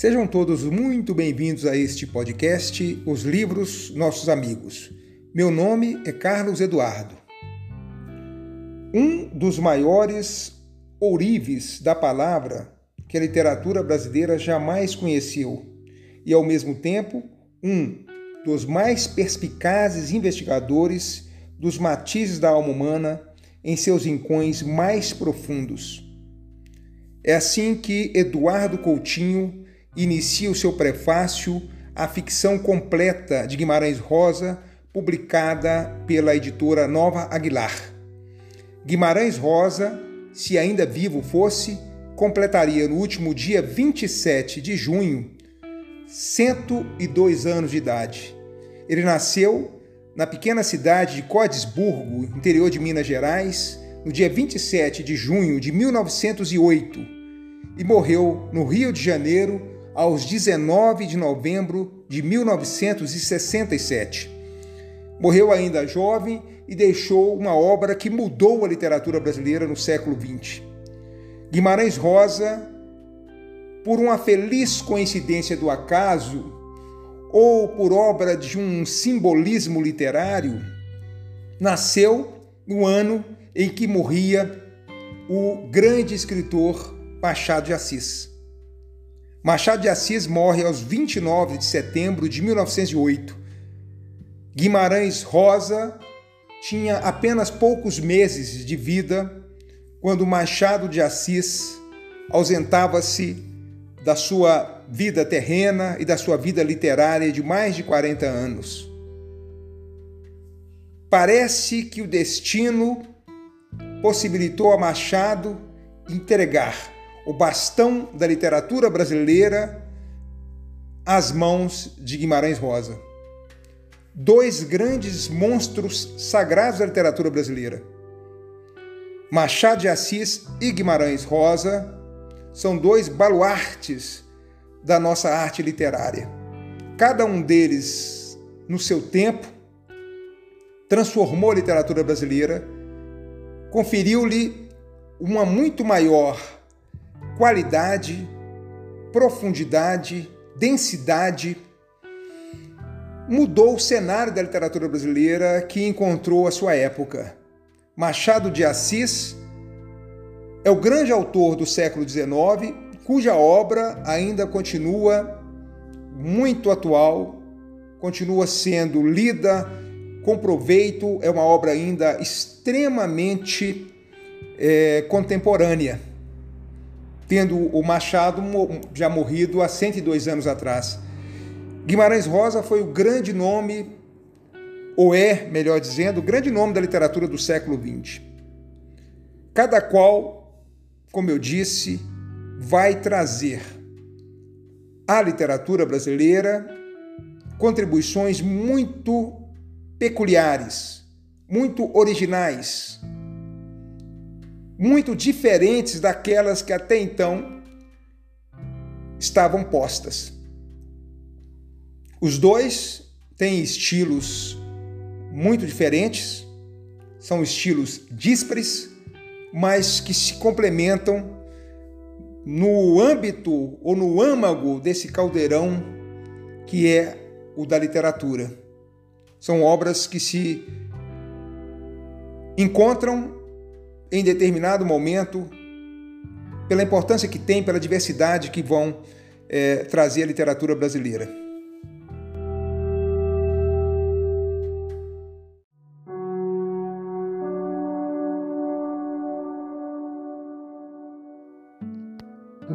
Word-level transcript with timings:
Sejam 0.00 0.26
todos 0.26 0.64
muito 0.64 1.14
bem-vindos 1.14 1.66
a 1.66 1.76
este 1.76 2.06
podcast 2.06 3.02
Os 3.04 3.20
Livros 3.24 3.90
Nossos 3.94 4.30
Amigos. 4.30 4.90
Meu 5.34 5.50
nome 5.50 6.00
é 6.06 6.10
Carlos 6.10 6.62
Eduardo. 6.62 7.14
Um 8.94 9.28
dos 9.28 9.58
maiores 9.58 10.58
ourives 10.98 11.82
da 11.82 11.94
palavra 11.94 12.72
que 13.06 13.18
a 13.18 13.20
literatura 13.20 13.82
brasileira 13.82 14.38
jamais 14.38 14.94
conheceu 14.94 15.66
e, 16.24 16.32
ao 16.32 16.42
mesmo 16.42 16.76
tempo, 16.76 17.22
um 17.62 18.06
dos 18.42 18.64
mais 18.64 19.06
perspicazes 19.06 20.12
investigadores 20.12 21.28
dos 21.58 21.76
matizes 21.76 22.38
da 22.38 22.48
alma 22.48 22.70
humana 22.70 23.20
em 23.62 23.76
seus 23.76 24.06
rincões 24.06 24.62
mais 24.62 25.12
profundos. 25.12 26.02
É 27.22 27.34
assim 27.34 27.74
que 27.74 28.10
Eduardo 28.14 28.78
Coutinho 28.78 29.68
inicia 29.96 30.50
o 30.50 30.54
seu 30.54 30.72
prefácio 30.72 31.62
à 31.94 32.06
ficção 32.06 32.58
completa 32.58 33.46
de 33.46 33.56
Guimarães 33.56 33.98
Rosa, 33.98 34.58
publicada 34.92 35.94
pela 36.06 36.34
editora 36.34 36.86
Nova 36.86 37.28
Aguilar. 37.30 37.74
Guimarães 38.84 39.36
Rosa, 39.36 40.00
se 40.32 40.56
ainda 40.56 40.86
vivo 40.86 41.22
fosse, 41.22 41.78
completaria 42.16 42.88
no 42.88 42.96
último 42.96 43.34
dia 43.34 43.60
27 43.60 44.60
de 44.60 44.76
junho 44.76 45.30
102 46.06 47.46
anos 47.46 47.70
de 47.70 47.76
idade. 47.76 48.34
Ele 48.88 49.02
nasceu 49.02 49.80
na 50.16 50.26
pequena 50.26 50.62
cidade 50.62 51.16
de 51.16 51.22
Codesburgo, 51.22 52.24
interior 52.36 52.68
de 52.68 52.80
Minas 52.80 53.06
Gerais, 53.06 53.78
no 54.04 54.12
dia 54.12 54.28
27 54.28 55.02
de 55.02 55.14
junho 55.14 55.60
de 55.60 55.70
1908 55.70 57.20
e 57.76 57.84
morreu 57.84 58.48
no 58.52 58.64
Rio 58.64 58.92
de 58.92 59.00
Janeiro 59.02 59.79
aos 60.00 60.24
19 60.24 61.04
de 61.04 61.18
novembro 61.18 61.92
de 62.08 62.22
1967. 62.22 64.30
Morreu 65.20 65.52
ainda 65.52 65.86
jovem 65.86 66.42
e 66.66 66.74
deixou 66.74 67.36
uma 67.36 67.54
obra 67.54 67.94
que 67.94 68.08
mudou 68.08 68.64
a 68.64 68.68
literatura 68.68 69.20
brasileira 69.20 69.68
no 69.68 69.76
século 69.76 70.18
XX. 70.18 70.62
Guimarães 71.52 71.98
Rosa 71.98 72.66
por 73.84 74.00
uma 74.00 74.16
feliz 74.16 74.80
coincidência 74.80 75.54
do 75.54 75.68
acaso 75.68 76.50
ou 77.30 77.68
por 77.68 77.92
obra 77.92 78.34
de 78.34 78.58
um 78.58 78.86
simbolismo 78.86 79.82
literário, 79.82 80.62
nasceu 81.60 82.32
no 82.66 82.86
ano 82.86 83.22
em 83.54 83.68
que 83.68 83.86
morria 83.86 84.64
o 85.28 85.68
grande 85.68 86.14
escritor 86.14 86.96
Machado 87.20 87.66
de 87.66 87.74
Assis. 87.74 88.29
Machado 89.42 89.80
de 89.80 89.88
Assis 89.88 90.26
morre 90.26 90.62
aos 90.64 90.80
29 90.80 91.56
de 91.56 91.64
setembro 91.64 92.28
de 92.28 92.42
1908. 92.42 93.34
Guimarães 94.54 95.22
Rosa 95.22 95.98
tinha 96.60 96.98
apenas 96.98 97.50
poucos 97.50 97.98
meses 97.98 98.66
de 98.66 98.76
vida 98.76 99.34
quando 99.98 100.26
Machado 100.26 100.90
de 100.90 101.00
Assis 101.00 101.80
ausentava-se 102.28 103.42
da 104.04 104.14
sua 104.14 104.84
vida 104.86 105.24
terrena 105.24 105.96
e 105.98 106.04
da 106.04 106.18
sua 106.18 106.36
vida 106.36 106.62
literária 106.62 107.32
de 107.32 107.42
mais 107.42 107.74
de 107.74 107.82
40 107.82 108.26
anos. 108.26 108.90
Parece 111.08 111.84
que 111.84 112.02
o 112.02 112.06
destino 112.06 113.02
possibilitou 114.02 114.70
a 114.70 114.76
Machado 114.76 115.58
entregar 116.10 116.99
o 117.26 117.32
bastão 117.32 118.08
da 118.14 118.26
literatura 118.26 118.88
brasileira 118.88 119.86
às 121.04 121.32
mãos 121.32 121.94
de 121.98 122.16
Guimarães 122.16 122.58
Rosa. 122.58 122.98
Dois 124.14 124.62
grandes 124.62 125.28
monstros 125.28 126.14
sagrados 126.18 126.80
da 126.80 126.86
literatura 126.86 127.30
brasileira. 127.30 127.82
Machado 129.30 129.80
de 129.80 129.88
Assis 129.88 130.46
e 130.60 130.72
Guimarães 130.72 131.24
Rosa 131.24 131.94
são 132.52 132.76
dois 132.76 133.08
baluartes 133.08 134.24
da 134.82 134.98
nossa 134.98 135.30
arte 135.30 135.62
literária. 135.62 136.28
Cada 136.96 137.24
um 137.24 137.40
deles, 137.40 138.38
no 138.68 138.78
seu 138.78 139.00
tempo, 139.00 139.46
transformou 140.88 141.52
a 141.52 141.54
literatura 141.54 142.02
brasileira, 142.02 142.66
conferiu-lhe 143.70 144.68
uma 145.20 145.44
muito 145.44 145.84
maior 145.84 146.59
qualidade, 147.36 148.28
profundidade, 149.12 150.30
densidade, 150.56 151.56
mudou 153.28 153.76
o 153.76 153.80
cenário 153.80 154.32
da 154.32 154.42
literatura 154.42 154.88
brasileira 154.88 155.62
que 155.62 155.86
encontrou 155.86 156.46
a 156.46 156.50
sua 156.50 156.74
época. 156.74 157.36
Machado 157.96 158.50
de 158.50 158.64
Assis 158.64 159.36
é 160.64 160.70
o 160.70 160.76
grande 160.76 161.12
autor 161.12 161.56
do 161.56 161.64
século 161.64 162.06
XIX, 162.08 162.74
cuja 163.04 163.34
obra 163.34 164.02
ainda 164.04 164.46
continua 164.46 165.40
muito 166.16 166.70
atual, 166.70 167.40
continua 167.98 168.46
sendo 168.46 169.06
lida 169.06 169.68
com 170.24 170.36
proveito, 170.36 171.18
é 171.22 171.30
uma 171.30 171.42
obra 171.42 171.70
ainda 171.70 172.20
extremamente 172.20 173.86
é, 174.58 175.02
contemporânea, 175.08 176.00
tendo 177.30 177.56
o 177.56 177.82
Machado 177.82 178.42
já 178.92 179.08
morrido 179.08 179.62
há 179.62 179.68
102 179.68 180.28
anos 180.28 180.46
atrás. 180.46 180.98
Guimarães 181.86 182.26
Rosa 182.26 182.62
foi 182.62 182.82
o 182.82 182.92
grande 182.92 183.32
nome, 183.32 183.96
ou 184.94 185.14
é, 185.14 185.48
melhor 185.48 185.80
dizendo, 185.80 186.18
o 186.18 186.22
grande 186.22 186.50
nome 186.50 186.74
da 186.74 186.80
literatura 186.82 187.26
do 187.26 187.38
século 187.38 187.80
XX. 187.80 188.20
Cada 189.54 189.80
qual 189.80 190.40
como 191.12 191.30
eu 191.30 191.38
disse, 191.38 192.00
vai 192.58 193.00
trazer 193.00 193.60
à 195.06 195.20
literatura 195.20 195.84
brasileira 195.84 196.66
contribuições 197.58 198.40
muito 198.40 199.32
peculiares, 199.98 201.04
muito 201.48 201.94
originais, 201.96 203.00
muito 204.80 205.14
diferentes 205.14 206.00
daquelas 206.00 206.62
que 206.62 206.72
até 206.72 206.98
então 206.98 207.60
estavam 209.18 209.62
postas. 209.62 210.32
Os 212.18 212.38
dois 212.38 213.12
têm 213.36 213.60
estilos 213.60 214.58
muito 215.30 215.66
diferentes, 215.66 216.46
são 217.18 217.42
estilos 217.42 218.06
díspares, 218.10 218.90
mas 219.52 220.00
que 220.00 220.14
se 220.14 220.34
complementam 220.38 221.28
no 222.46 223.02
âmbito 223.02 223.78
ou 223.82 223.94
no 223.94 224.22
âmago 224.22 224.80
desse 224.80 225.08
caldeirão 225.08 225.84
que 226.66 226.88
é 226.88 227.18
o 227.54 227.66
da 227.66 227.78
literatura. 227.78 228.58
São 229.38 229.62
obras 229.62 230.06
que 230.06 230.18
se 230.18 230.64
encontram 232.56 233.39
em 234.12 234.24
determinado 234.24 234.84
momento 234.84 235.48
pela 236.68 236.82
importância 236.82 237.28
que 237.28 237.38
tem, 237.38 237.62
pela 237.62 237.80
diversidade 237.80 238.50
que 238.50 238.62
vão 238.62 238.98
é, 239.48 239.84
trazer 239.84 240.22
a 240.22 240.26
literatura 240.26 240.74
brasileira. 240.74 241.28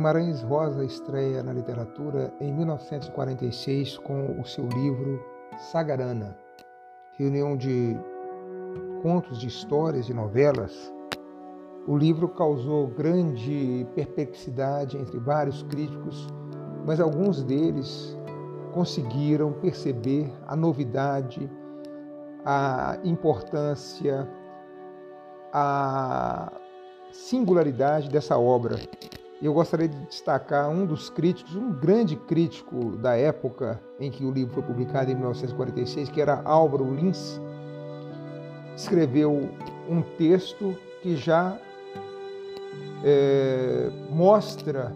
Guimarães 0.05 0.41
Rosa 0.41 0.85
estreia 0.85 1.41
na 1.41 1.51
literatura 1.51 2.31
em 2.39 2.53
1946 2.53 3.97
com 3.99 4.39
o 4.39 4.45
seu 4.45 4.67
livro 4.67 5.19
Sagarana, 5.71 6.37
reunião 7.17 7.57
de 7.57 7.97
contos, 9.01 9.39
de 9.39 9.47
histórias 9.47 10.09
e 10.09 10.13
novelas. 10.13 10.93
O 11.87 11.95
livro 11.95 12.27
causou 12.27 12.87
grande 12.87 13.85
perplexidade 13.93 14.97
entre 14.97 15.19
vários 15.19 15.61
críticos, 15.61 16.27
mas 16.83 16.99
alguns 16.99 17.43
deles 17.43 18.17
conseguiram 18.73 19.53
perceber 19.53 20.33
a 20.47 20.55
novidade, 20.55 21.47
a 22.43 22.97
importância, 23.03 24.27
a 25.53 26.51
singularidade 27.11 28.09
dessa 28.09 28.35
obra. 28.35 28.79
Eu 29.39 29.53
gostaria 29.53 29.87
de 29.87 30.05
destacar 30.07 30.67
um 30.69 30.87
dos 30.87 31.11
críticos, 31.11 31.55
um 31.55 31.71
grande 31.71 32.15
crítico 32.15 32.97
da 32.97 33.15
época 33.15 33.79
em 33.99 34.09
que 34.09 34.25
o 34.25 34.31
livro 34.31 34.55
foi 34.55 34.63
publicado, 34.63 35.11
em 35.11 35.15
1946, 35.15 36.09
que 36.09 36.19
era 36.19 36.41
Álvaro 36.45 36.91
Lins, 36.95 37.39
escreveu 38.75 39.51
um 39.87 40.01
texto 40.17 40.75
que 41.03 41.15
já 41.15 41.59
é, 43.03 43.89
mostra 44.09 44.93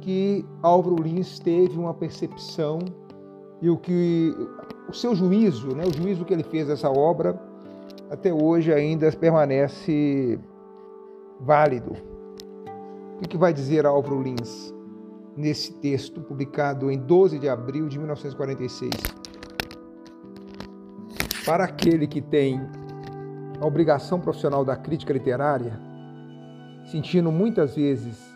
que 0.00 0.44
Álvaro 0.62 0.96
Lins 0.96 1.38
teve 1.38 1.78
uma 1.78 1.94
percepção 1.94 2.78
e 3.60 3.68
o 3.68 3.76
que 3.76 4.34
o 4.88 4.92
seu 4.92 5.14
juízo, 5.14 5.74
né, 5.76 5.84
o 5.84 5.92
juízo 5.92 6.24
que 6.24 6.32
ele 6.32 6.42
fez 6.42 6.66
dessa 6.66 6.90
obra, 6.90 7.38
até 8.10 8.32
hoje 8.32 8.72
ainda 8.72 9.10
permanece 9.12 10.38
válido. 11.38 11.92
O 13.22 13.28
que 13.28 13.36
vai 13.36 13.52
dizer 13.52 13.86
Álvaro 13.86 14.20
Lins 14.20 14.74
nesse 15.36 15.72
texto 15.74 16.20
publicado 16.20 16.90
em 16.90 16.98
12 16.98 17.38
de 17.38 17.48
abril 17.48 17.86
de 17.86 17.98
1946? 17.98 18.90
Para 21.44 21.64
aquele 21.64 22.06
que 22.06 22.20
tem 22.20 22.60
a 23.60 23.66
obrigação 23.66 24.18
profissional 24.18 24.64
da 24.64 24.74
crítica 24.74 25.12
literária, 25.12 25.78
sentindo 26.90 27.30
muitas 27.30 27.76
vezes 27.76 28.34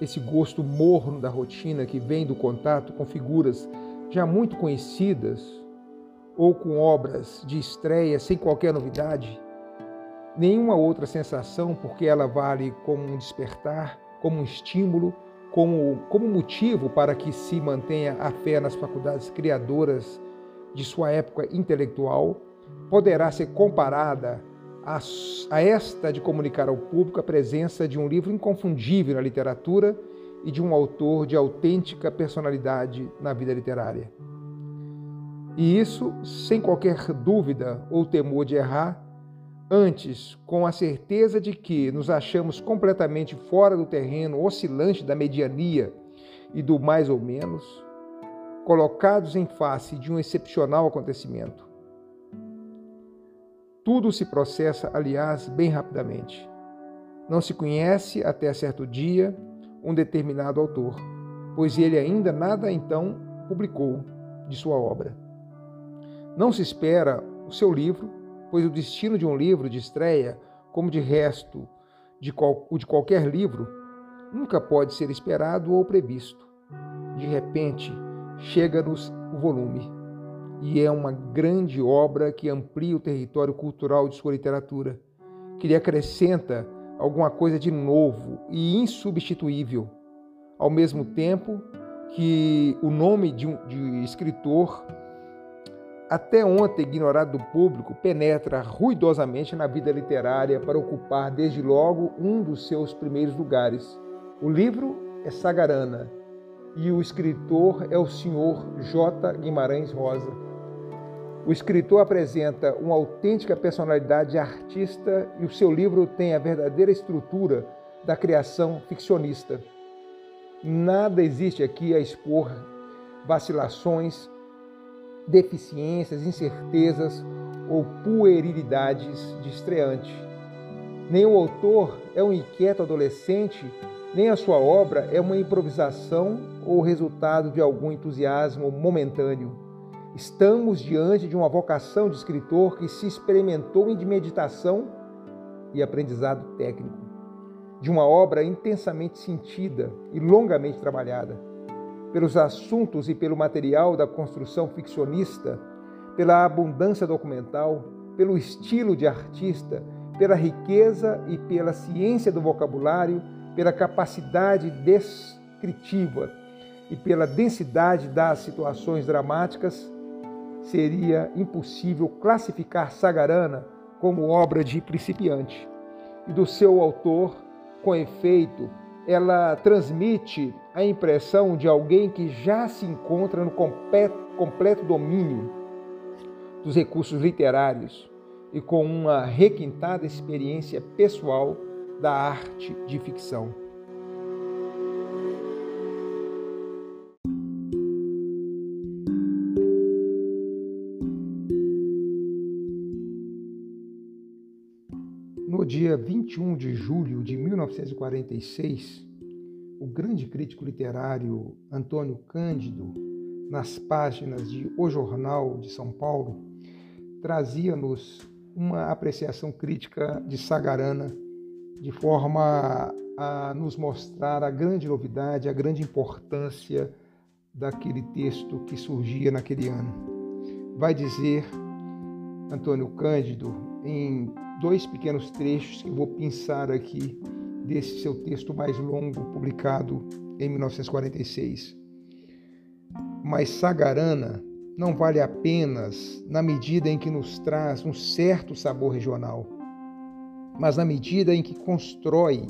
esse 0.00 0.18
gosto 0.18 0.64
morno 0.64 1.20
da 1.20 1.28
rotina 1.28 1.86
que 1.86 2.00
vem 2.00 2.26
do 2.26 2.34
contato 2.34 2.92
com 2.92 3.06
figuras 3.06 3.68
já 4.10 4.26
muito 4.26 4.56
conhecidas 4.56 5.62
ou 6.36 6.52
com 6.52 6.80
obras 6.80 7.44
de 7.46 7.58
estreia 7.58 8.18
sem 8.18 8.36
qualquer 8.36 8.72
novidade, 8.72 9.40
nenhuma 10.36 10.74
outra 10.74 11.06
sensação, 11.06 11.74
porque 11.74 12.06
ela 12.06 12.26
vale 12.26 12.72
como 12.84 13.04
um 13.04 13.16
despertar, 13.16 13.98
como 14.20 14.40
um 14.40 14.44
estímulo, 14.44 15.14
como, 15.52 16.00
como 16.08 16.26
motivo 16.26 16.90
para 16.90 17.14
que 17.14 17.30
se 17.30 17.60
mantenha 17.60 18.16
a 18.18 18.32
fé 18.32 18.58
nas 18.58 18.74
faculdades 18.74 19.30
criadoras 19.30 20.20
de 20.74 20.84
sua 20.84 21.10
época 21.10 21.46
intelectual, 21.54 22.36
poderá 22.90 23.30
ser 23.30 23.48
comparada 23.48 24.42
a, 24.84 24.98
a 25.50 25.62
esta 25.62 26.12
de 26.12 26.20
comunicar 26.20 26.68
ao 26.68 26.76
público 26.76 27.20
a 27.20 27.22
presença 27.22 27.86
de 27.86 27.98
um 27.98 28.08
livro 28.08 28.32
inconfundível 28.32 29.14
na 29.14 29.20
literatura 29.20 29.96
e 30.44 30.50
de 30.50 30.62
um 30.62 30.74
autor 30.74 31.26
de 31.26 31.36
autêntica 31.36 32.10
personalidade 32.10 33.08
na 33.20 33.32
vida 33.32 33.54
literária. 33.54 34.10
E 35.56 35.78
isso 35.78 36.12
sem 36.24 36.60
qualquer 36.60 37.12
dúvida 37.12 37.86
ou 37.90 38.04
temor 38.04 38.44
de 38.44 38.56
errar, 38.56 39.00
antes 39.70 40.36
com 40.46 40.66
a 40.66 40.72
certeza 40.72 41.40
de 41.40 41.52
que 41.52 41.92
nos 41.92 42.10
achamos 42.10 42.60
completamente 42.60 43.36
fora 43.36 43.76
do 43.76 43.86
terreno 43.86 44.44
oscilante 44.44 45.04
da 45.04 45.14
mediania 45.14 45.92
e 46.52 46.62
do 46.62 46.78
mais 46.78 47.08
ou 47.08 47.20
menos, 47.20 47.64
colocados 48.64 49.36
em 49.36 49.46
face 49.46 49.96
de 49.96 50.12
um 50.12 50.18
excepcional 50.18 50.86
acontecimento 50.86 51.71
tudo 53.84 54.12
se 54.12 54.26
processa, 54.26 54.90
aliás, 54.94 55.48
bem 55.48 55.68
rapidamente. 55.68 56.48
Não 57.28 57.40
se 57.40 57.52
conhece 57.52 58.22
até 58.24 58.52
certo 58.52 58.86
dia 58.86 59.36
um 59.82 59.94
determinado 59.94 60.60
autor, 60.60 60.94
pois 61.56 61.76
ele 61.78 61.98
ainda 61.98 62.32
nada 62.32 62.70
então 62.70 63.20
publicou 63.48 64.04
de 64.48 64.56
sua 64.56 64.76
obra. 64.76 65.16
Não 66.36 66.52
se 66.52 66.62
espera 66.62 67.22
o 67.46 67.50
seu 67.50 67.72
livro, 67.72 68.08
pois 68.50 68.64
o 68.64 68.70
destino 68.70 69.18
de 69.18 69.26
um 69.26 69.36
livro 69.36 69.68
de 69.68 69.78
estreia, 69.78 70.38
como 70.72 70.90
de 70.90 71.00
resto 71.00 71.68
de 72.20 72.32
qual, 72.32 72.66
o 72.70 72.78
de 72.78 72.86
qualquer 72.86 73.26
livro, 73.26 73.66
nunca 74.32 74.60
pode 74.60 74.94
ser 74.94 75.10
esperado 75.10 75.72
ou 75.72 75.84
previsto. 75.84 76.46
De 77.16 77.26
repente, 77.26 77.92
chega-nos 78.38 79.12
o 79.34 79.38
volume 79.38 80.01
e 80.62 80.80
é 80.80 80.88
uma 80.90 81.10
grande 81.10 81.82
obra 81.82 82.30
que 82.30 82.48
amplia 82.48 82.96
o 82.96 83.00
território 83.00 83.52
cultural 83.52 84.08
de 84.08 84.14
sua 84.14 84.30
literatura, 84.30 84.98
que 85.58 85.66
lhe 85.66 85.74
acrescenta 85.74 86.64
alguma 87.00 87.28
coisa 87.28 87.58
de 87.58 87.70
novo 87.72 88.38
e 88.48 88.76
insubstituível, 88.76 89.90
ao 90.56 90.70
mesmo 90.70 91.04
tempo 91.04 91.60
que 92.14 92.78
o 92.80 92.90
nome 92.90 93.32
de, 93.32 93.44
um, 93.44 93.56
de 93.66 94.04
escritor, 94.04 94.84
até 96.08 96.44
ontem 96.44 96.82
ignorado 96.82 97.36
do 97.36 97.44
público, 97.46 97.92
penetra 97.96 98.60
ruidosamente 98.60 99.56
na 99.56 99.66
vida 99.66 99.90
literária 99.90 100.60
para 100.60 100.78
ocupar 100.78 101.32
desde 101.32 101.60
logo 101.60 102.12
um 102.20 102.40
dos 102.40 102.68
seus 102.68 102.94
primeiros 102.94 103.34
lugares. 103.34 103.98
O 104.40 104.48
livro 104.48 104.96
é 105.24 105.30
Sagarana 105.30 106.08
e 106.76 106.92
o 106.92 107.00
escritor 107.00 107.88
é 107.90 107.98
o 107.98 108.06
senhor 108.06 108.64
J. 108.78 109.32
Guimarães 109.38 109.90
Rosa. 109.90 110.51
O 111.44 111.50
escritor 111.50 112.00
apresenta 112.00 112.72
uma 112.74 112.94
autêntica 112.94 113.56
personalidade 113.56 114.38
artista 114.38 115.28
e 115.40 115.44
o 115.44 115.50
seu 115.50 115.72
livro 115.72 116.06
tem 116.06 116.34
a 116.34 116.38
verdadeira 116.38 116.92
estrutura 116.92 117.66
da 118.04 118.16
criação 118.16 118.80
ficcionista. 118.88 119.60
Nada 120.62 121.20
existe 121.20 121.62
aqui 121.62 121.94
a 121.94 121.98
expor 121.98 122.48
vacilações, 123.26 124.30
deficiências, 125.26 126.24
incertezas 126.24 127.24
ou 127.68 127.84
puerilidades 128.04 129.36
de 129.42 129.48
estreante. 129.48 130.14
Nem 131.10 131.26
o 131.26 131.36
autor 131.36 131.98
é 132.14 132.22
um 132.22 132.32
inquieto 132.32 132.84
adolescente, 132.84 133.68
nem 134.14 134.28
a 134.28 134.36
sua 134.36 134.58
obra 134.58 135.08
é 135.12 135.20
uma 135.20 135.36
improvisação 135.36 136.38
ou 136.64 136.80
resultado 136.80 137.50
de 137.50 137.60
algum 137.60 137.90
entusiasmo 137.90 138.70
momentâneo. 138.70 139.71
Estamos 140.14 140.80
diante 140.80 141.26
de 141.26 141.34
uma 141.34 141.48
vocação 141.48 142.10
de 142.10 142.16
escritor 142.16 142.76
que 142.76 142.86
se 142.86 143.06
experimentou 143.06 143.88
em 143.88 144.04
meditação 144.04 144.88
e 145.72 145.82
aprendizado 145.82 146.54
técnico, 146.58 146.98
de 147.80 147.90
uma 147.90 148.06
obra 148.06 148.44
intensamente 148.44 149.18
sentida 149.18 149.90
e 150.12 150.20
longamente 150.20 150.78
trabalhada, 150.78 151.40
pelos 152.12 152.36
assuntos 152.36 153.08
e 153.08 153.14
pelo 153.14 153.34
material 153.34 153.96
da 153.96 154.06
construção 154.06 154.68
ficcionista, 154.68 155.58
pela 156.14 156.44
abundância 156.44 157.06
documental, 157.06 157.82
pelo 158.14 158.36
estilo 158.36 158.94
de 158.94 159.06
artista, 159.06 159.82
pela 160.18 160.34
riqueza 160.34 161.24
e 161.26 161.38
pela 161.38 161.72
ciência 161.72 162.30
do 162.30 162.42
vocabulário, 162.42 163.22
pela 163.56 163.72
capacidade 163.72 164.70
descritiva 164.70 166.30
e 166.90 166.96
pela 166.96 167.26
densidade 167.26 168.08
das 168.08 168.40
situações 168.40 169.06
dramáticas 169.06 169.90
seria 170.62 171.30
impossível 171.34 172.08
classificar 172.08 172.92
Sagarana 172.92 173.66
como 174.00 174.28
obra 174.28 174.64
de 174.64 174.80
principiante. 174.80 175.68
E 176.26 176.32
do 176.32 176.46
seu 176.46 176.80
autor, 176.80 177.36
com 177.82 177.94
efeito, 177.94 178.70
ela 179.06 179.56
transmite 179.56 180.54
a 180.74 180.84
impressão 180.84 181.56
de 181.56 181.66
alguém 181.66 182.08
que 182.08 182.28
já 182.28 182.68
se 182.68 182.86
encontra 182.86 183.44
no 183.44 183.50
completo, 183.50 184.84
domínio 184.84 185.50
dos 186.64 186.76
recursos 186.76 187.20
literários 187.20 188.10
e 188.52 188.60
com 188.60 188.84
uma 188.84 189.24
requintada 189.24 190.06
experiência 190.06 190.80
pessoal 190.96 191.56
da 192.00 192.12
arte 192.12 192.76
de 192.86 192.98
ficção. 193.00 193.61
Dia 205.82 205.96
21 205.96 206.56
de 206.56 206.74
julho 206.76 207.24
de 207.24 207.36
1946, 207.36 209.04
o 209.80 209.86
grande 209.88 210.26
crítico 210.26 210.64
literário 210.64 211.56
Antônio 211.72 212.20
Cândido, 212.28 212.94
nas 213.50 213.80
páginas 213.80 214.48
de 214.48 214.72
O 214.78 214.88
Jornal 214.88 215.58
de 215.58 215.70
São 215.70 215.90
Paulo, 215.90 216.36
trazia-nos 217.20 218.24
uma 218.54 218.92
apreciação 218.92 219.50
crítica 219.50 220.22
de 220.24 220.38
Sagarana, 220.38 221.12
de 221.80 221.90
forma 221.90 222.94
a 223.18 223.52
nos 223.52 223.76
mostrar 223.76 224.44
a 224.44 224.52
grande 224.52 224.86
novidade, 224.86 225.48
a 225.48 225.52
grande 225.52 225.82
importância 225.82 226.94
daquele 227.52 228.02
texto 228.14 228.60
que 228.66 228.76
surgia 228.76 229.32
naquele 229.32 229.66
ano. 229.66 229.92
Vai 230.76 230.94
dizer 230.94 231.44
Antônio 232.52 232.86
Cândido 232.90 233.52
em 233.84 234.32
dois 234.62 234.86
pequenos 234.86 235.28
trechos 235.32 235.82
que 235.82 235.90
vou 235.90 236.06
pensar 236.06 236.70
aqui 236.70 237.18
desse 237.66 238.00
seu 238.00 238.14
texto 238.22 238.54
mais 238.54 238.78
longo, 238.78 239.24
publicado 239.32 240.08
em 240.38 240.48
1946. 240.48 241.76
Mas 243.24 243.50
Sagarana 243.50 244.40
não 244.78 244.96
vale 244.96 245.20
apenas 245.20 246.24
na 246.28 246.40
medida 246.42 246.88
em 246.88 246.96
que 246.96 247.10
nos 247.10 247.40
traz 247.40 247.84
um 247.84 247.92
certo 247.92 248.54
sabor 248.54 248.92
regional, 248.92 249.46
mas 250.58 250.76
na 250.76 250.84
medida 250.84 251.34
em 251.34 251.42
que 251.42 251.58
constrói 251.58 252.46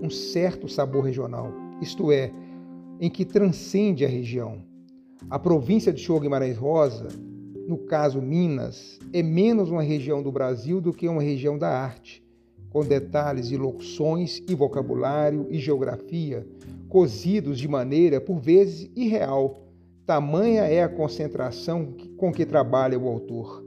um 0.00 0.10
certo 0.10 0.68
sabor 0.68 1.04
regional, 1.04 1.52
isto 1.80 2.10
é, 2.10 2.32
em 3.00 3.08
que 3.08 3.24
transcende 3.24 4.04
a 4.04 4.08
região. 4.08 4.60
A 5.30 5.38
província 5.38 5.92
de 5.92 6.00
Show 6.00 6.20
Rosa 6.58 7.08
no 7.72 7.78
caso 7.78 8.20
Minas, 8.20 8.98
é 9.14 9.22
menos 9.22 9.70
uma 9.70 9.82
região 9.82 10.22
do 10.22 10.30
Brasil 10.30 10.78
do 10.78 10.92
que 10.92 11.08
uma 11.08 11.22
região 11.22 11.56
da 11.56 11.70
arte, 11.70 12.22
com 12.68 12.84
detalhes 12.84 13.48
de 13.48 13.56
locuções 13.56 14.42
e 14.46 14.54
vocabulário 14.54 15.46
e 15.48 15.58
geografia, 15.58 16.46
cozidos 16.86 17.58
de 17.58 17.66
maneira, 17.66 18.20
por 18.20 18.38
vezes, 18.38 18.90
irreal. 18.94 19.62
Tamanha 20.04 20.64
é 20.64 20.82
a 20.82 20.88
concentração 20.88 21.94
com 22.18 22.30
que 22.30 22.44
trabalha 22.44 22.98
o 22.98 23.08
autor. 23.08 23.64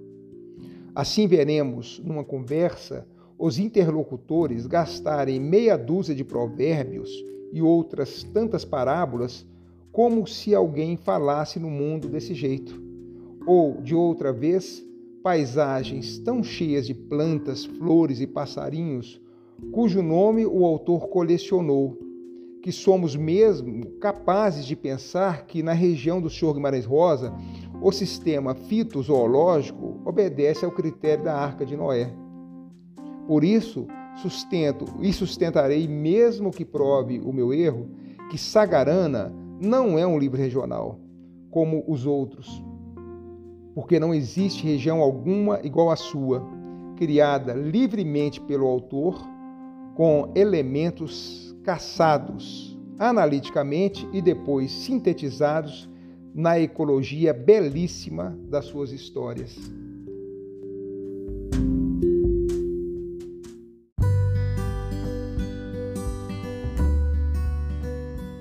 Assim 0.94 1.26
veremos, 1.26 2.00
numa 2.06 2.24
conversa, 2.24 3.08
os 3.40 3.58
interlocutores 3.58 4.68
gastarem 4.68 5.40
meia 5.40 5.76
dúzia 5.76 6.14
de 6.14 6.24
provérbios 6.24 7.10
e 7.52 7.60
outras 7.60 8.22
tantas 8.22 8.64
parábolas 8.64 9.48
como 9.92 10.28
se 10.28 10.54
alguém 10.54 10.96
falasse 10.96 11.58
no 11.58 11.72
mundo 11.72 12.08
desse 12.08 12.36
jeito. 12.36 12.85
Ou, 13.46 13.82
de 13.82 13.94
outra 13.94 14.34
vez, 14.34 14.86
paisagens 15.24 16.20
tão 16.20 16.44
cheias 16.44 16.86
de 16.86 16.94
plantas, 16.94 17.66
flores 17.66 18.22
e 18.22 18.28
passarinhos, 18.28 19.22
cujo 19.72 20.02
nome 20.02 20.46
o 20.46 20.66
autor 20.66 21.08
colecionou, 21.08 21.98
que 22.62 22.72
somos 22.72 23.16
mesmo 23.16 23.86
capazes 24.00 24.66
de 24.66 24.76
pensar 24.76 25.46
que 25.46 25.62
na 25.62 25.74
região 25.74 26.20
do 26.20 26.30
Senhor 26.30 26.54
Guimarães 26.54 26.86
Rosa 26.86 27.32
o 27.82 27.92
sistema 27.92 28.56
fitozoológico 28.56 30.02
obedece 30.04 30.66
ao 30.66 30.72
critério 30.72 31.24
da 31.24 31.36
Arca 31.36 31.66
de 31.66 31.78
Noé. 31.78 32.12
Por 33.28 33.44
isso, 33.44 33.86
sustento 34.16 34.86
e 35.00 35.14
sustentarei, 35.14 35.88
mesmo 35.88 36.52
que 36.52 36.66
prove 36.66 37.20
o 37.20 37.32
meu 37.32 37.54
erro, 37.54 37.88
que 38.30 38.38
Sagarana 38.38 39.32
não 39.62 39.98
é 39.98 40.06
um 40.06 40.18
livro 40.18 40.40
regional, 40.40 41.00
como 41.52 41.84
os 41.88 42.06
outros, 42.06 42.64
porque 43.76 44.00
não 44.00 44.14
existe 44.14 44.66
região 44.66 45.02
alguma 45.02 45.60
igual 45.62 45.92
à 45.92 45.98
sua, 45.98 46.42
criada 46.96 47.54
livremente 47.54 48.40
pelo 48.40 48.66
autor, 48.66 49.22
com 49.96 50.32
elementos 50.34 51.54
caçados 51.62 52.80
analiticamente 52.98 54.08
e 54.14 54.22
depois 54.22 54.72
sintetizados 54.72 55.90
na 56.34 56.58
ecologia 56.58 57.34
belíssima 57.34 58.38
das 58.50 58.66
suas 58.66 58.92
histórias. 58.92 59.58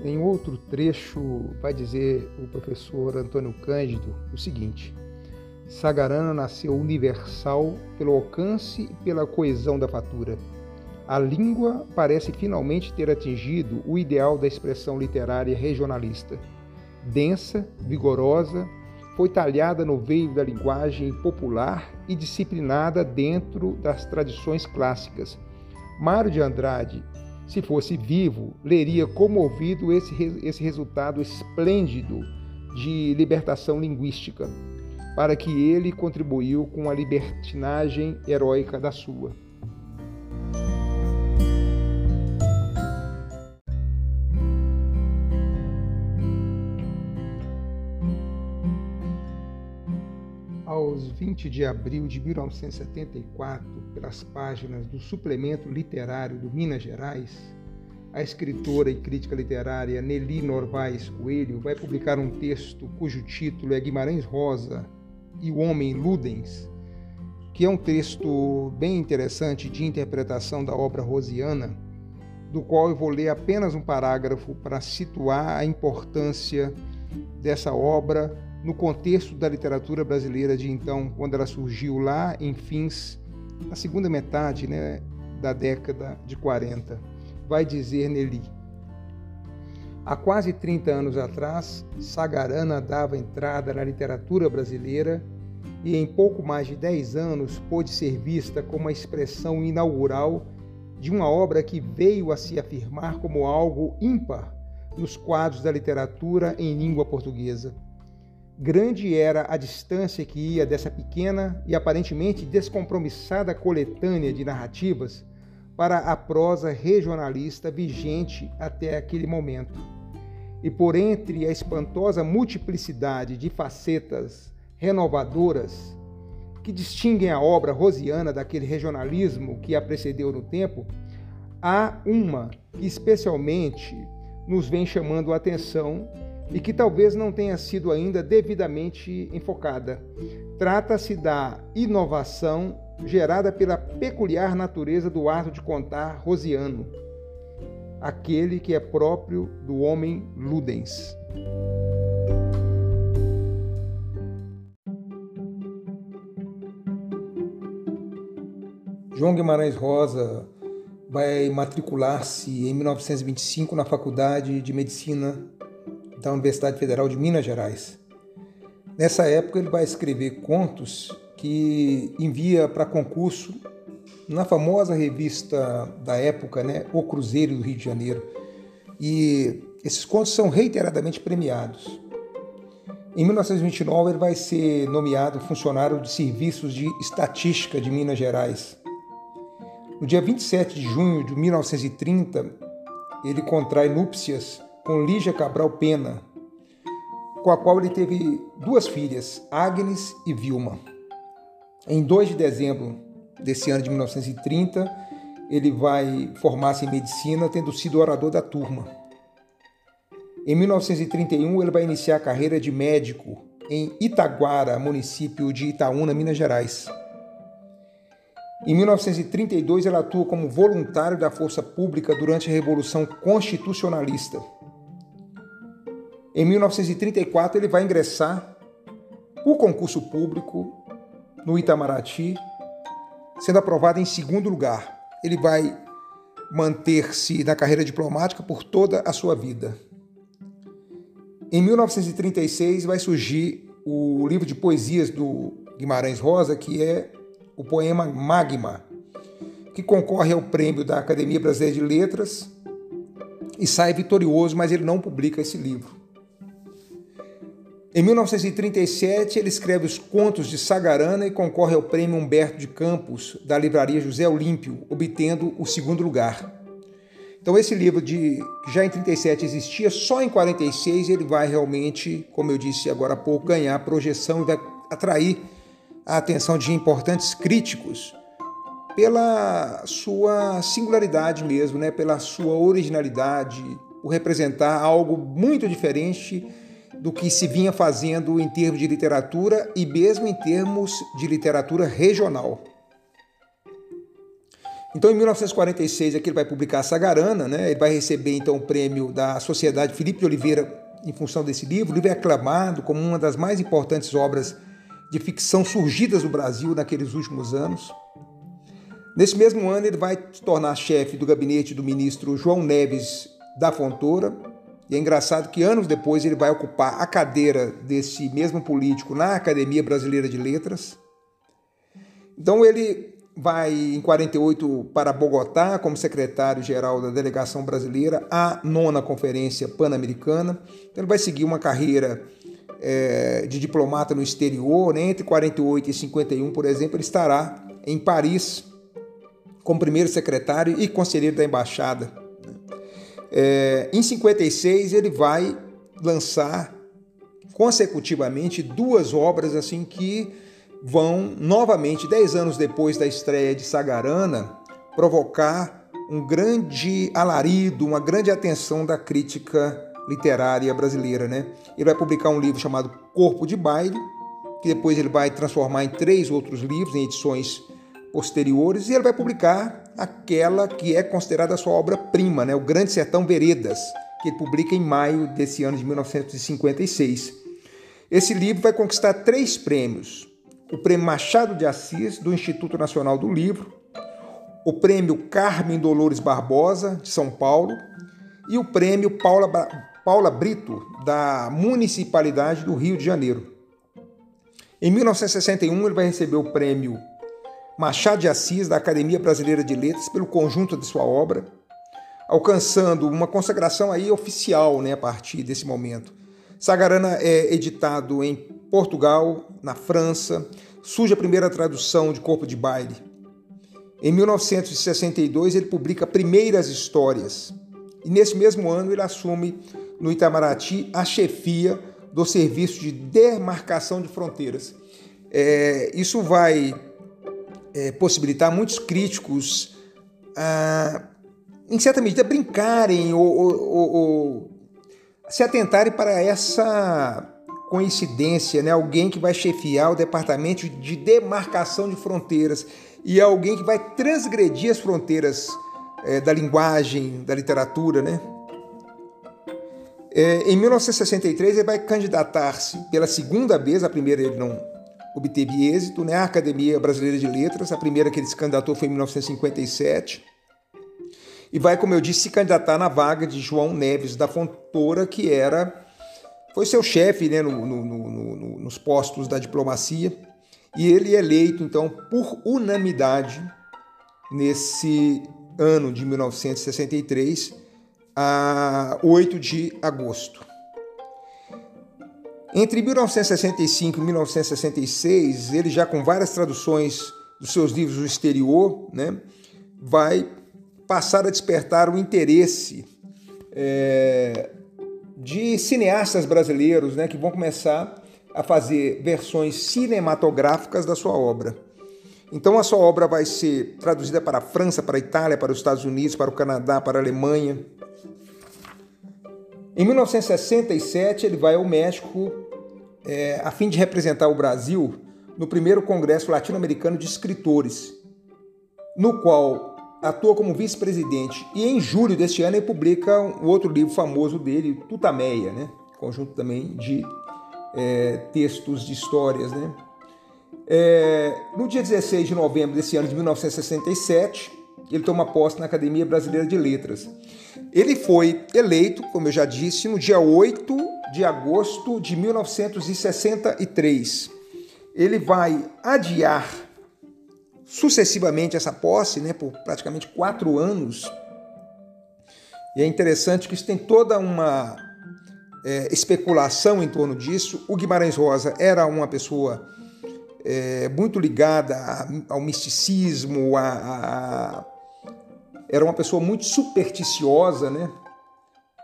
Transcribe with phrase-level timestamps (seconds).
[0.03, 1.19] Em outro trecho,
[1.61, 4.93] vai dizer o professor Antônio Cândido o seguinte:
[5.67, 10.37] Sagarana nasceu universal pelo alcance e pela coesão da fatura.
[11.07, 16.39] A língua parece finalmente ter atingido o ideal da expressão literária regionalista
[17.05, 18.67] densa, vigorosa,
[19.15, 25.37] foi talhada no veio da linguagem popular e disciplinada dentro das tradições clássicas.
[25.99, 27.03] Mário de Andrade,
[27.47, 32.19] se fosse vivo, leria comovido esse, esse resultado esplêndido
[32.75, 34.49] de libertação linguística,
[35.15, 39.33] para que ele contribuiu com a libertinagem heróica da sua.
[50.65, 57.55] aos 20 de abril de 1974, pelas páginas do Suplemento Literário do Minas Gerais,
[58.11, 63.79] a escritora e crítica literária Nelly Norvais Coelho vai publicar um texto cujo título é
[63.79, 64.85] Guimarães Rosa
[65.41, 66.69] e o Homem Ludens,
[67.53, 71.77] que é um texto bem interessante de interpretação da obra rosiana,
[72.51, 76.73] do qual eu vou ler apenas um parágrafo para situar a importância
[77.41, 83.19] dessa obra no contexto da literatura brasileira de então, quando ela surgiu lá em fins
[83.67, 85.01] na segunda metade né,
[85.41, 86.99] da década de 40.
[87.47, 88.54] Vai dizer Nelly.
[90.05, 95.23] Há quase 30 anos atrás, Sagarana dava entrada na literatura brasileira
[95.83, 100.45] e em pouco mais de 10 anos pôde ser vista como a expressão inaugural
[100.99, 104.53] de uma obra que veio a se afirmar como algo ímpar
[104.95, 107.73] nos quadros da literatura em língua portuguesa.
[108.59, 115.25] Grande era a distância que ia dessa pequena e aparentemente descompromissada coletânea de narrativas
[115.75, 119.94] para a prosa regionalista vigente até aquele momento.
[120.63, 125.95] E por entre a espantosa multiplicidade de facetas renovadoras
[126.63, 130.85] que distinguem a obra rosiana daquele regionalismo que a precedeu no tempo,
[131.61, 133.95] há uma que especialmente
[134.47, 136.07] nos vem chamando a atenção
[136.51, 140.01] e que talvez não tenha sido ainda devidamente enfocada.
[140.57, 146.85] Trata-se da inovação gerada pela peculiar natureza do ato de contar rosiano,
[147.99, 151.15] aquele que é próprio do homem ludens.
[159.15, 160.45] João Guimarães Rosa
[161.09, 165.41] vai matricular-se em 1925 na Faculdade de Medicina
[166.21, 167.97] da Universidade Federal de Minas Gerais.
[168.97, 173.53] Nessa época, ele vai escrever contos que envia para concurso
[174.27, 178.23] na famosa revista da época, né, O Cruzeiro do Rio de Janeiro.
[178.99, 181.99] E esses contos são reiteradamente premiados.
[183.15, 188.77] Em 1929, ele vai ser nomeado funcionário de serviços de estatística de Minas Gerais.
[190.01, 192.51] No dia 27 de junho de 1930,
[193.23, 196.21] ele contrai núpcias com Lígia Cabral Pena,
[197.41, 200.77] com a qual ele teve duas filhas, Agnes e Vilma.
[201.87, 203.04] Em 2 de dezembro
[203.39, 204.89] desse ano de 1930,
[205.49, 208.87] ele vai formar-se em medicina, tendo sido orador da turma.
[210.47, 216.37] Em 1931, ele vai iniciar a carreira de médico em Itaguara, município de Itaúna, Minas
[216.37, 216.87] Gerais.
[218.65, 224.41] Em 1932, ele atua como voluntário da Força Pública durante a Revolução Constitucionalista
[226.35, 228.55] Em 1934, ele vai ingressar
[229.43, 230.73] por concurso público
[231.45, 232.35] no Itamaraty,
[233.39, 234.99] sendo aprovado em segundo lugar.
[235.23, 235.77] Ele vai
[236.51, 239.77] manter-se na carreira diplomática por toda a sua vida.
[241.51, 247.11] Em 1936 vai surgir o livro de poesias do Guimarães Rosa, que é
[247.55, 248.83] o poema Magma,
[249.73, 252.49] que concorre ao prêmio da Academia Brasileira de Letras
[253.59, 255.94] e sai vitorioso, mas ele não publica esse livro.
[257.97, 263.37] Em 1937, ele escreve os Contos de Sagarana e concorre ao Prêmio Humberto de Campos,
[263.45, 266.61] da livraria José Olímpio, obtendo o segundo lugar.
[267.41, 272.27] Então, esse livro de que já em 37 existia, só em 46 ele vai realmente,
[272.33, 274.59] como eu disse agora há pouco, ganhar projeção e vai
[274.91, 275.37] atrair
[276.05, 278.13] a atenção de importantes críticos
[278.93, 281.91] pela sua singularidade mesmo, né?
[281.91, 283.63] pela sua originalidade,
[284.01, 286.45] por representar algo muito diferente
[286.99, 291.85] do que se vinha fazendo em termos de literatura e mesmo em termos de literatura
[291.85, 292.63] regional.
[294.95, 297.71] Então, em 1946, aqui ele vai publicar Sagarana, né?
[297.71, 301.91] ele vai receber então o prêmio da Sociedade Felipe de Oliveira em função desse livro.
[301.91, 304.55] O livro é aclamado como uma das mais importantes obras
[305.11, 307.93] de ficção surgidas no Brasil naqueles últimos anos.
[309.17, 313.71] Nesse mesmo ano, ele vai se tornar chefe do gabinete do ministro João Neves da
[313.71, 314.33] Fontoura,
[314.89, 319.35] e é engraçado que anos depois ele vai ocupar a cadeira desse mesmo político na
[319.35, 320.97] Academia Brasileira de Letras.
[322.37, 329.67] Então ele vai em 48 para Bogotá como secretário-geral da delegação brasileira à nona Conferência
[329.67, 330.59] Pan-Americana.
[330.91, 332.21] Então ele vai seguir uma carreira
[332.79, 334.93] é, de diplomata no exterior.
[334.93, 335.09] Né?
[335.09, 338.65] Entre 48 e 51, por exemplo, ele estará em Paris
[339.63, 342.24] como primeiro secretário e conselheiro da embaixada
[343.35, 345.57] é, em 56 ele vai
[346.01, 346.73] lançar
[347.53, 350.33] consecutivamente duas obras assim que
[350.81, 354.57] vão novamente, dez anos depois da estreia de Sagarana,
[354.95, 361.27] provocar um grande alarido, uma grande atenção da crítica literária brasileira.
[361.27, 361.45] Né?
[361.75, 363.97] Ele vai publicar um livro chamado Corpo de Baile,
[364.61, 367.63] que depois ele vai transformar em três outros livros, em edições
[368.13, 372.55] posteriores, e ele vai publicar aquela que é considerada a sua obra-prima, né?
[372.55, 373.79] O Grande Sertão Veredas,
[374.21, 377.33] que ele publica em maio desse ano de 1956.
[378.09, 380.27] Esse livro vai conquistar três prêmios:
[380.71, 383.73] o Prêmio Machado de Assis, do Instituto Nacional do Livro,
[384.65, 387.71] o Prêmio Carmen Dolores Barbosa, de São Paulo,
[388.49, 389.47] e o Prêmio Paula,
[390.03, 393.53] Paula Brito, da Municipalidade do Rio de Janeiro.
[394.81, 396.99] Em 1961, ele vai receber o Prêmio
[397.77, 401.45] Machado de Assis, da Academia Brasileira de Letras, pelo conjunto de sua obra,
[402.27, 406.13] alcançando uma consagração aí oficial né, a partir desse momento.
[406.57, 408.35] Sagarana é editado em
[408.71, 410.47] Portugal, na França,
[410.81, 412.95] surge a primeira tradução de Corpo de Baile.
[414.01, 417.53] Em 1962, ele publica Primeiras Histórias.
[418.05, 419.59] E nesse mesmo ano, ele assume
[419.99, 421.79] no Itamaraty a chefia
[422.13, 424.73] do Serviço de Demarcação de Fronteiras.
[425.29, 426.73] É, isso vai
[427.75, 429.75] é, possibilitar muitos críticos,
[430.37, 431.03] a,
[431.69, 434.51] em certa medida, brincarem ou, ou, ou,
[435.27, 437.29] se atentarem para essa
[437.69, 438.71] coincidência, né?
[438.71, 442.65] alguém que vai chefiar o departamento de demarcação de fronteiras
[443.03, 445.49] e alguém que vai transgredir as fronteiras
[446.05, 448.21] é, da linguagem, da literatura, né?
[450.17, 454.57] É, em 1963 ele vai candidatar-se pela segunda vez, a primeira ele não
[455.15, 456.15] obteve êxito, né?
[456.15, 460.23] A Academia Brasileira de Letras, a primeira que ele se candidatou foi em 1957.
[461.53, 465.31] E vai, como eu disse, se candidatar na vaga de João Neves da Fontoura, que
[465.31, 465.85] era
[466.53, 470.17] foi seu chefe né, no, no, no, nos postos da diplomacia.
[470.77, 473.41] E ele é eleito, então, por unanimidade,
[474.31, 475.21] nesse
[475.57, 477.53] ano de 1963,
[478.15, 480.45] a 8 de agosto.
[482.57, 489.17] Entre 1965 e 1966, ele já com várias traduções dos seus livros no exterior, né,
[489.77, 490.25] vai
[490.87, 492.85] passar a despertar o interesse
[493.51, 494.51] é,
[495.17, 498.01] de cineastas brasileiros né, que vão começar
[498.33, 501.57] a fazer versões cinematográficas da sua obra.
[502.31, 505.57] Então a sua obra vai ser traduzida para a França, para a Itália, para os
[505.57, 507.65] Estados Unidos, para o Canadá, para a Alemanha.
[509.77, 512.44] Em 1967 ele vai ao México
[513.05, 514.95] é, a fim de representar o Brasil
[515.37, 517.93] no primeiro Congresso Latino-Americano de Escritores,
[518.97, 521.45] no qual atua como vice-presidente.
[521.53, 525.69] E em julho deste ano ele publica um outro livro famoso dele, Tutameia, né?
[525.99, 527.03] conjunto também de
[527.75, 529.51] é, textos de histórias.
[529.51, 529.73] Né?
[530.67, 534.51] É, no dia 16 de novembro desse ano de 1967,
[534.91, 537.09] ele toma posse na Academia Brasileira de Letras.
[537.73, 544.31] Ele foi eleito, como eu já disse, no dia 8 de agosto de 1963.
[544.95, 546.49] Ele vai adiar
[547.65, 551.11] sucessivamente essa posse, né, por praticamente quatro anos.
[552.75, 554.75] E é interessante que isso tem toda uma
[555.65, 557.65] é, especulação em torno disso.
[557.67, 559.67] O Guimarães Rosa era uma pessoa
[560.45, 561.75] é, muito ligada
[562.29, 564.65] ao misticismo, a, a,
[565.69, 567.89] era uma pessoa muito supersticiosa, né?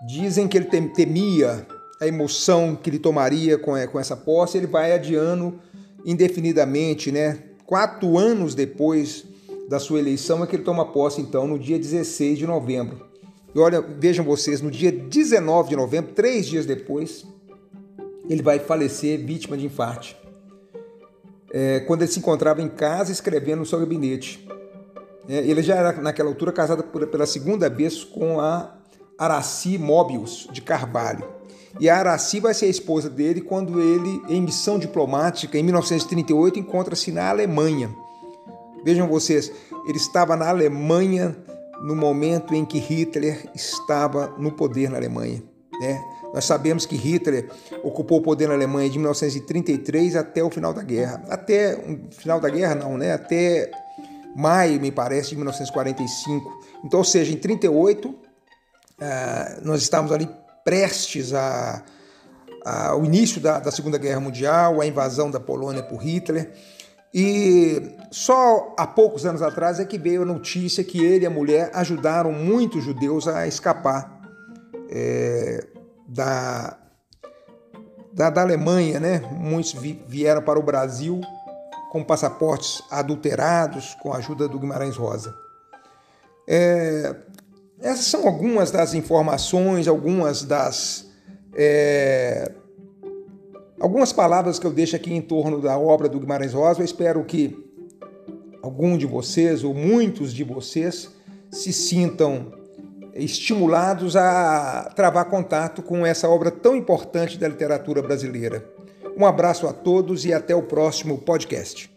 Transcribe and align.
Dizem 0.08 0.48
que 0.48 0.58
ele 0.58 0.66
temia 0.66 1.68
a 2.02 2.08
emoção 2.08 2.76
que 2.76 2.90
ele 2.90 2.98
tomaria 2.98 3.60
com, 3.60 3.74
com 3.88 4.00
essa 4.00 4.18
posse, 4.18 4.58
ele 4.58 4.66
vai 4.66 4.92
adiando 4.92 5.60
indefinidamente, 6.04 7.12
né? 7.12 7.44
Quatro 7.64 8.18
anos 8.18 8.56
depois 8.56 9.24
da 9.70 9.80
sua 9.80 10.00
eleição 10.00 10.44
é 10.44 10.48
que 10.48 10.56
ele 10.56 10.64
toma 10.64 10.92
posse, 10.92 11.22
então, 11.22 11.46
no 11.46 11.60
dia 11.60 11.78
16 11.78 12.40
de 12.40 12.48
novembro. 12.48 13.06
E 13.54 13.60
olha, 13.60 13.82
vejam 13.82 14.26
vocês, 14.26 14.62
no 14.62 14.72
dia 14.72 14.92
19 14.92 15.70
de 15.70 15.76
novembro, 15.76 16.12
três 16.14 16.48
dias 16.48 16.66
depois, 16.66 17.24
ele 18.28 18.42
vai 18.42 18.58
falecer 18.58 19.24
vítima 19.24 19.56
de 19.56 19.68
infarte. 19.68 20.18
É, 21.54 21.82
quando 21.82 22.02
ele 22.02 22.12
se 22.12 22.18
encontrava 22.18 22.64
em 22.64 22.68
casa 22.68 23.12
escrevendo 23.12 23.60
no 23.60 23.66
seu 23.66 23.80
gabinete. 23.80 24.48
É, 25.30 25.38
ele 25.38 25.62
já 25.62 25.76
era, 25.76 25.92
naquela 26.02 26.30
altura, 26.30 26.52
casado 26.52 26.84
por, 26.84 27.06
pela 27.08 27.28
segunda 27.28 27.70
vez 27.70 28.04
com 28.04 28.40
a 28.40 28.76
Araci 29.20 29.78
Mobius 29.78 30.48
de 30.52 30.62
Carvalho. 30.62 31.41
E 31.80 31.90
a 31.90 31.98
Araci 31.98 32.40
vai 32.40 32.54
ser 32.54 32.66
a 32.66 32.70
esposa 32.70 33.10
dele 33.10 33.42
quando 33.42 33.80
ele, 33.80 34.22
em 34.30 34.42
missão 34.42 34.78
diplomática, 34.78 35.58
em 35.58 35.64
1938, 35.64 36.60
encontra-se 36.60 37.12
na 37.12 37.30
Alemanha. 37.30 37.90
Vejam 38.84 39.08
vocês, 39.08 39.52
ele 39.88 39.98
estava 39.98 40.36
na 40.36 40.50
Alemanha 40.50 41.36
no 41.84 41.96
momento 41.96 42.54
em 42.54 42.66
que 42.66 42.80
Hitler 42.80 43.50
estava 43.56 44.34
no 44.38 44.52
poder 44.52 44.90
na 44.90 44.98
Alemanha. 44.98 45.42
Né? 45.80 46.00
Nós 46.34 46.46
sabemos 46.46 46.86
que 46.86 46.96
Hitler 46.96 47.50
ocupou 47.84 48.20
o 48.20 48.22
poder 48.22 48.48
na 48.48 48.54
Alemanha 48.54 48.90
de 48.90 48.98
1933 48.98 50.16
até 50.16 50.44
o 50.44 50.50
final 50.50 50.74
da 50.74 50.84
guerra. 50.84 51.24
Até 51.30 51.76
o 51.76 52.14
final 52.14 52.40
da 52.40 52.50
guerra, 52.50 52.76
não, 52.76 52.98
né? 52.98 53.14
Até 53.14 53.72
maio, 54.36 54.80
me 54.80 54.92
parece, 54.92 55.30
de 55.30 55.36
1945. 55.36 56.60
Então, 56.86 57.00
ou 57.00 57.04
seja, 57.04 57.34
em 57.34 57.38
38, 57.38 58.16
ah, 59.00 59.60
nós 59.64 59.82
estávamos 59.82 60.12
ali 60.12 60.30
prestes 60.64 61.34
a, 61.34 61.84
a, 62.66 62.90
ao 62.90 63.06
início 63.06 63.42
da, 63.42 63.60
da 63.60 63.72
Segunda 63.72 63.98
Guerra 63.98 64.20
Mundial, 64.20 64.82
a 64.82 64.86
invasão 64.86 65.30
da 65.30 65.40
Polônia 65.40 65.84
por 65.84 65.98
Hitler. 65.98 66.52
E 67.14 67.98
só 68.10 68.74
há 68.78 68.88
poucos 68.88 69.26
anos 69.26 69.42
atrás 69.42 69.80
é 69.80 69.86
que 69.86 69.98
veio 69.98 70.22
a 70.22 70.26
notícia 70.26 70.84
que 70.84 71.04
ele 71.04 71.26
e 71.26 71.28
a 71.28 71.30
mulher 71.30 71.70
ajudaram 71.74 72.32
muitos 72.32 72.84
judeus 72.84 73.28
a 73.28 73.46
escapar 73.46 74.22
é, 74.90 75.66
da, 76.08 76.78
da, 78.14 78.30
da, 78.30 78.42
Alemanha, 78.42 79.00
né? 79.00 79.20
Muitos 79.38 79.74
vi, 79.74 80.02
vieram 80.08 80.42
para 80.42 80.58
o 80.58 80.64
Brasil 80.64 81.20
com 81.92 82.02
passaportes 82.02 82.82
adulterados 82.90 83.94
com 84.02 84.14
a 84.14 84.18
ajuda 84.18 84.48
do 84.48 84.58
Guimarães 84.58 84.96
Rosa. 84.96 85.36
É, 86.48 87.14
essas 87.82 88.06
são 88.06 88.28
algumas 88.28 88.72
das 88.72 88.94
informações, 88.94 89.88
algumas 89.88 90.44
das 90.44 91.10
é, 91.56 92.52
Algumas 93.82 94.14
palavras 94.14 94.60
que 94.60 94.68
eu 94.68 94.72
deixo 94.72 94.96
aqui 94.96 95.12
em 95.12 95.22
torno 95.22 95.60
da 95.60 95.76
obra 95.76 96.08
do 96.08 96.20
Guimarães 96.20 96.54
Rosa, 96.54 96.82
eu 96.82 96.86
espero 96.86 97.26
que 97.26 97.58
algum 98.62 98.96
de 98.96 99.08
vocês 99.08 99.64
ou 99.64 99.74
muitos 99.74 100.32
de 100.32 100.44
vocês 100.44 101.10
se 101.52 101.74
sintam 101.74 102.54
estimulados 103.16 104.16
a 104.16 104.92
travar 104.96 105.26
contato 105.26 105.82
com 105.82 106.06
essa 106.06 106.30
obra 106.30 106.52
tão 106.52 106.76
importante 106.76 107.40
da 107.40 107.48
literatura 107.48 108.04
brasileira. 108.04 108.64
Um 109.18 109.26
abraço 109.26 109.68
a 109.68 109.74
todos 109.74 110.26
e 110.26 110.32
até 110.32 110.56
o 110.56 110.62
próximo 110.62 111.18
podcast. 111.18 111.91